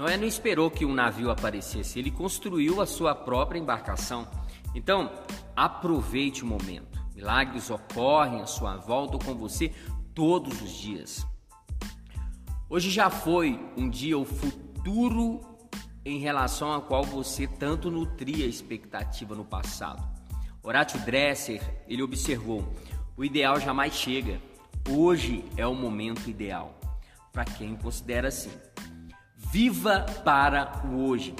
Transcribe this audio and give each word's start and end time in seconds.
Noé 0.00 0.16
não 0.16 0.26
esperou 0.26 0.70
que 0.70 0.86
um 0.86 0.94
navio 0.94 1.30
aparecesse, 1.30 1.98
ele 1.98 2.10
construiu 2.10 2.80
a 2.80 2.86
sua 2.86 3.14
própria 3.14 3.58
embarcação. 3.58 4.26
Então, 4.74 5.12
aproveite 5.54 6.42
o 6.42 6.46
momento. 6.46 6.98
Milagres 7.14 7.68
ocorrem 7.68 8.40
à 8.40 8.46
sua 8.46 8.78
volta 8.78 9.22
com 9.22 9.34
você 9.34 9.74
todos 10.14 10.62
os 10.62 10.70
dias. 10.70 11.26
Hoje 12.66 12.88
já 12.88 13.10
foi 13.10 13.60
um 13.76 13.90
dia 13.90 14.16
o 14.16 14.24
futuro 14.24 15.42
em 16.02 16.18
relação 16.18 16.72
ao 16.72 16.80
qual 16.80 17.04
você 17.04 17.46
tanto 17.46 17.90
nutria 17.90 18.46
expectativa 18.46 19.34
no 19.34 19.44
passado. 19.44 20.02
Horatio 20.62 20.98
Dresser, 21.00 21.60
ele 21.86 22.02
observou: 22.02 22.66
o 23.18 23.22
ideal 23.22 23.60
jamais 23.60 23.92
chega. 23.92 24.40
Hoje 24.88 25.44
é 25.58 25.66
o 25.66 25.74
momento 25.74 26.30
ideal. 26.30 26.74
Para 27.34 27.44
quem 27.44 27.76
considera 27.76 28.28
assim. 28.28 28.50
Viva 29.50 30.06
para 30.24 30.80
o 30.86 31.08
hoje. 31.08 31.34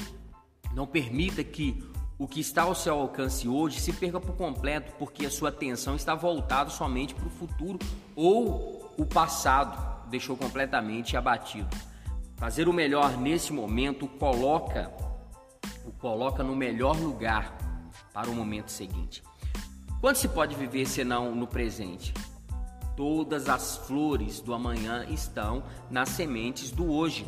Não 0.75 0.85
permita 0.85 1.45
que 1.45 1.81
o 2.19 2.27
que 2.27 2.41
está 2.41 2.63
ao 2.63 2.75
seu 2.75 2.95
alcance 2.95 3.49
hoje 3.49 3.81
se 3.81 3.93
perca 3.93 4.21
por 4.21 4.35
completo, 4.35 4.93
porque 4.99 5.25
a 5.25 5.31
sua 5.31 5.51
atenção 5.51 5.95
está 5.95 6.15
voltada 6.15 6.71
somente 6.71 7.15
para 7.15 7.27
o 7.27 7.31
futuro 7.31 7.79
ou 8.17 8.93
o 8.99 9.07
passado 9.07 10.11
deixou 10.11 10.37
completamente 10.37 11.17
abatido. 11.17 11.69
Fazer 12.37 12.69
o 12.69 12.73
melhor 12.73 13.17
nesse 13.17 13.53
momento 13.53 14.09
coloca 14.09 14.91
o 15.87 15.93
coloca 15.93 16.43
no 16.43 16.57
melhor 16.57 16.97
lugar 16.97 17.57
para 18.13 18.29
o 18.29 18.35
momento 18.35 18.73
seguinte. 18.73 19.23
Quando 20.01 20.17
se 20.17 20.27
pode 20.27 20.57
viver 20.57 20.87
senão 20.87 21.35
no 21.35 21.47
presente? 21.47 22.13
Todas 22.97 23.49
as 23.49 23.77
flores 23.77 24.41
do 24.41 24.53
amanhã 24.53 25.07
estão 25.09 25.63
nas 25.89 26.09
sementes 26.09 26.73
do 26.73 26.91
hoje. 26.91 27.25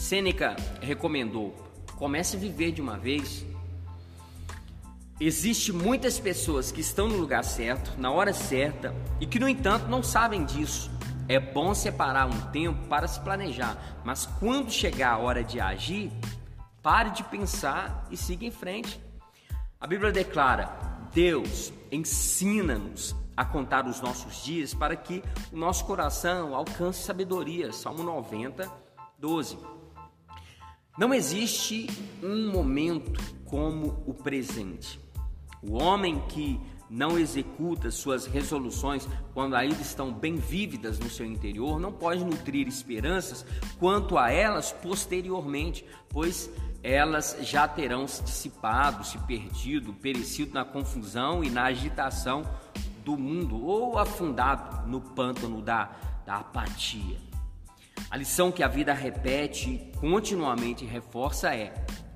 Sêneca 0.00 0.56
recomendou: 0.80 1.54
comece 1.96 2.36
a 2.36 2.40
viver 2.40 2.72
de 2.72 2.80
uma 2.80 2.96
vez 2.96 3.44
Existe 5.20 5.70
muitas 5.70 6.18
pessoas 6.18 6.72
que 6.72 6.80
estão 6.80 7.06
no 7.06 7.18
lugar 7.18 7.44
certo, 7.44 7.92
na 8.00 8.10
hora 8.10 8.32
certa 8.32 8.94
e 9.20 9.26
que, 9.26 9.38
no 9.38 9.46
entanto, 9.46 9.86
não 9.86 10.02
sabem 10.02 10.46
disso. 10.46 10.90
É 11.28 11.38
bom 11.38 11.74
separar 11.74 12.26
um 12.26 12.40
tempo 12.50 12.88
para 12.88 13.06
se 13.06 13.20
planejar, 13.20 14.00
mas 14.02 14.24
quando 14.24 14.72
chegar 14.72 15.12
a 15.12 15.18
hora 15.18 15.44
de 15.44 15.60
agir, 15.60 16.10
pare 16.82 17.10
de 17.10 17.22
pensar 17.22 18.08
e 18.10 18.16
siga 18.16 18.46
em 18.46 18.50
frente. 18.50 18.98
A 19.78 19.86
Bíblia 19.86 20.10
declara: 20.10 20.74
Deus 21.12 21.70
ensina-nos 21.92 23.14
a 23.36 23.44
contar 23.44 23.86
os 23.86 24.00
nossos 24.00 24.42
dias 24.42 24.72
para 24.72 24.96
que 24.96 25.22
o 25.52 25.56
nosso 25.58 25.84
coração 25.84 26.54
alcance 26.54 27.02
sabedoria. 27.02 27.74
Salmo 27.74 28.02
90, 28.02 28.66
12. 29.18 29.79
Não 30.98 31.14
existe 31.14 31.86
um 32.22 32.50
momento 32.50 33.22
como 33.44 34.02
o 34.06 34.12
presente. 34.12 35.00
O 35.62 35.74
homem 35.74 36.20
que 36.28 36.60
não 36.90 37.16
executa 37.16 37.90
suas 37.90 38.26
resoluções 38.26 39.08
quando 39.32 39.54
ainda 39.54 39.80
estão 39.80 40.12
bem 40.12 40.34
vívidas 40.34 40.98
no 40.98 41.08
seu 41.08 41.24
interior 41.24 41.78
não 41.78 41.92
pode 41.92 42.24
nutrir 42.24 42.66
esperanças 42.66 43.46
quanto 43.78 44.18
a 44.18 44.32
elas 44.32 44.72
posteriormente, 44.72 45.84
pois 46.08 46.50
elas 46.82 47.38
já 47.42 47.68
terão 47.68 48.08
se 48.08 48.24
dissipado, 48.24 49.04
se 49.04 49.18
perdido, 49.18 49.92
perecido 49.92 50.52
na 50.52 50.64
confusão 50.64 51.44
e 51.44 51.50
na 51.50 51.64
agitação 51.66 52.42
do 53.04 53.16
mundo 53.16 53.64
ou 53.64 53.96
afundado 53.96 54.88
no 54.88 55.00
pântano 55.00 55.62
da, 55.62 55.90
da 56.26 56.36
apatia. 56.38 57.29
A 58.10 58.16
lição 58.16 58.50
que 58.50 58.64
a 58.64 58.66
vida 58.66 58.92
repete 58.92 59.92
continuamente 60.00 60.84
e 60.84 60.88
reforça 60.88 61.54
é: 61.54 61.72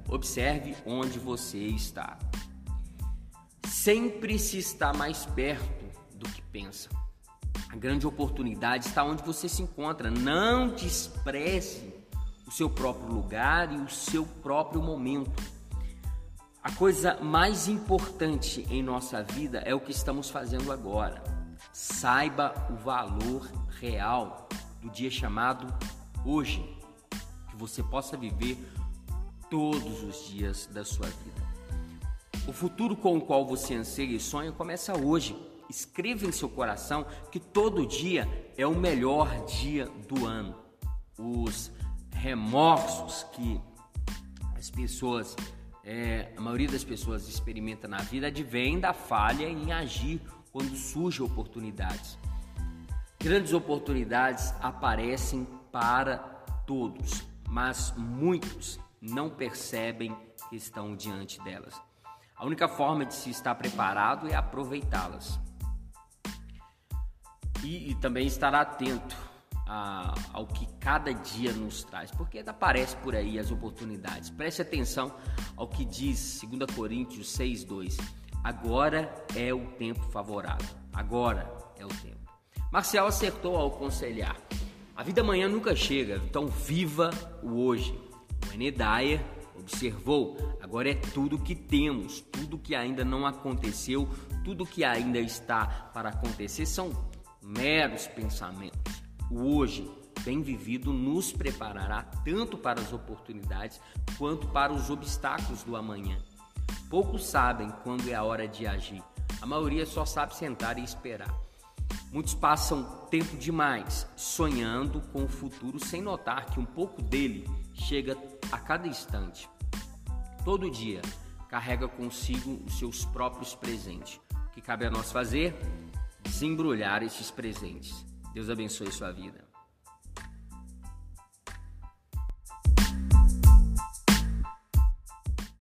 observe 0.08 0.76
onde 0.84 1.20
você 1.20 1.58
está. 1.58 2.18
Sempre 3.68 4.36
se 4.40 4.58
está 4.58 4.92
mais 4.92 5.24
perto 5.24 5.84
do 6.16 6.28
que 6.28 6.42
pensa. 6.42 6.88
A 7.70 7.76
grande 7.76 8.08
oportunidade 8.08 8.88
está 8.88 9.04
onde 9.04 9.22
você 9.22 9.48
se 9.48 9.62
encontra. 9.62 10.10
Não 10.10 10.74
despreze 10.74 11.94
o 12.44 12.50
seu 12.50 12.68
próprio 12.68 13.12
lugar 13.12 13.72
e 13.72 13.76
o 13.76 13.88
seu 13.88 14.26
próprio 14.26 14.82
momento. 14.82 15.30
A 16.60 16.72
coisa 16.72 17.20
mais 17.22 17.68
importante 17.68 18.66
em 18.68 18.82
nossa 18.82 19.22
vida 19.22 19.58
é 19.58 19.72
o 19.72 19.80
que 19.80 19.92
estamos 19.92 20.28
fazendo 20.28 20.72
agora. 20.72 21.22
Saiba 21.72 22.52
o 22.68 22.74
valor 22.74 23.48
real 23.80 24.48
do 24.84 24.90
dia 24.90 25.10
chamado 25.10 25.66
hoje, 26.24 26.64
que 27.50 27.56
você 27.56 27.82
possa 27.82 28.16
viver 28.16 28.58
todos 29.50 30.02
os 30.02 30.28
dias 30.28 30.66
da 30.66 30.84
sua 30.84 31.06
vida. 31.06 31.44
O 32.46 32.52
futuro 32.52 32.96
com 32.96 33.16
o 33.16 33.20
qual 33.20 33.46
você 33.46 33.74
anseia 33.74 34.16
e 34.16 34.20
sonha 34.20 34.52
começa 34.52 34.96
hoje. 34.96 35.36
Escreva 35.68 36.26
em 36.26 36.32
seu 36.32 36.48
coração 36.48 37.06
que 37.30 37.40
todo 37.40 37.86
dia 37.86 38.28
é 38.56 38.66
o 38.66 38.74
melhor 38.74 39.44
dia 39.46 39.86
do 40.08 40.26
ano. 40.26 40.54
Os 41.18 41.70
remorsos 42.12 43.24
que 43.32 43.60
as 44.56 44.68
pessoas, 44.68 45.34
é, 45.82 46.32
a 46.36 46.40
maioria 46.40 46.68
das 46.68 46.84
pessoas 46.84 47.28
experimenta 47.28 47.88
na 47.88 47.98
vida 47.98 48.26
advém 48.26 48.78
da 48.78 48.92
falha 48.92 49.48
em 49.48 49.72
agir 49.72 50.20
quando 50.52 50.76
surgem 50.76 51.24
oportunidades. 51.24 52.18
Grandes 53.18 53.54
oportunidades 53.54 54.52
aparecem 54.60 55.46
para 55.74 56.18
todos, 56.64 57.26
mas 57.48 57.92
muitos 57.96 58.78
não 59.00 59.28
percebem 59.28 60.16
que 60.48 60.54
estão 60.54 60.94
diante 60.94 61.42
delas. 61.42 61.74
A 62.36 62.46
única 62.46 62.68
forma 62.68 63.04
de 63.04 63.12
se 63.12 63.30
estar 63.30 63.56
preparado 63.56 64.28
é 64.28 64.36
aproveitá-las. 64.36 65.40
E, 67.64 67.90
e, 67.90 67.94
também 67.96 68.24
estar 68.24 68.54
atento 68.54 69.16
a, 69.66 70.14
ao 70.32 70.46
que 70.46 70.64
cada 70.78 71.12
dia 71.12 71.52
nos 71.52 71.82
traz, 71.82 72.12
porque 72.12 72.38
aparece 72.38 72.94
por 72.98 73.16
aí 73.16 73.36
as 73.36 73.50
oportunidades. 73.50 74.30
Preste 74.30 74.62
atenção 74.62 75.12
ao 75.56 75.66
que 75.66 75.84
diz 75.84 76.40
2 76.44 76.72
Coríntios 76.72 77.36
6,2. 77.36 77.96
Agora 78.44 79.12
é 79.34 79.52
o 79.52 79.72
tempo 79.72 80.04
favorável. 80.10 80.68
Agora 80.92 81.52
é 81.76 81.84
o 81.84 81.88
tempo. 81.88 82.32
Marcel 82.70 83.08
acertou 83.08 83.56
ao 83.56 83.74
aconselhar. 83.74 84.36
A 84.96 85.02
vida 85.02 85.22
amanhã 85.22 85.48
nunca 85.48 85.74
chega, 85.74 86.22
então 86.24 86.46
viva 86.46 87.10
o 87.42 87.64
hoje. 87.64 87.98
O 88.48 88.54
Enedaia 88.54 89.24
observou, 89.58 90.36
agora 90.62 90.88
é 90.88 90.94
tudo 90.94 91.36
que 91.36 91.54
temos, 91.54 92.20
tudo 92.20 92.56
que 92.56 92.76
ainda 92.76 93.04
não 93.04 93.26
aconteceu, 93.26 94.08
tudo 94.44 94.64
que 94.64 94.84
ainda 94.84 95.18
está 95.18 95.66
para 95.92 96.10
acontecer 96.10 96.64
são 96.64 96.92
meros 97.42 98.06
pensamentos. 98.06 99.02
O 99.28 99.56
hoje, 99.56 99.90
bem 100.20 100.40
vivido, 100.42 100.92
nos 100.92 101.32
preparará 101.32 102.04
tanto 102.24 102.56
para 102.56 102.80
as 102.80 102.92
oportunidades 102.92 103.80
quanto 104.16 104.46
para 104.46 104.72
os 104.72 104.90
obstáculos 104.90 105.64
do 105.64 105.74
amanhã. 105.74 106.18
Poucos 106.88 107.26
sabem 107.26 107.68
quando 107.82 108.08
é 108.08 108.14
a 108.14 108.22
hora 108.22 108.46
de 108.46 108.64
agir, 108.64 109.02
a 109.42 109.46
maioria 109.46 109.84
só 109.86 110.06
sabe 110.06 110.36
sentar 110.36 110.78
e 110.78 110.84
esperar. 110.84 111.34
Muitos 112.12 112.34
passam 112.34 113.06
tempo 113.10 113.36
demais 113.36 114.06
sonhando 114.16 115.00
com 115.12 115.24
o 115.24 115.28
futuro 115.28 115.78
sem 115.78 116.00
notar 116.00 116.46
que 116.46 116.60
um 116.60 116.64
pouco 116.64 117.02
dele 117.02 117.48
chega 117.72 118.16
a 118.50 118.58
cada 118.58 118.86
instante. 118.86 119.48
Todo 120.44 120.70
dia 120.70 121.00
carrega 121.48 121.88
consigo 121.88 122.62
os 122.66 122.78
seus 122.78 123.04
próprios 123.04 123.54
presentes. 123.54 124.20
O 124.48 124.50
que 124.50 124.60
cabe 124.60 124.86
a 124.86 124.90
nós 124.90 125.10
fazer? 125.10 125.56
Desembrulhar 126.22 127.02
esses 127.02 127.30
presentes. 127.30 128.04
Deus 128.32 128.50
abençoe 128.50 128.90
sua 128.90 129.12
vida. 129.12 129.53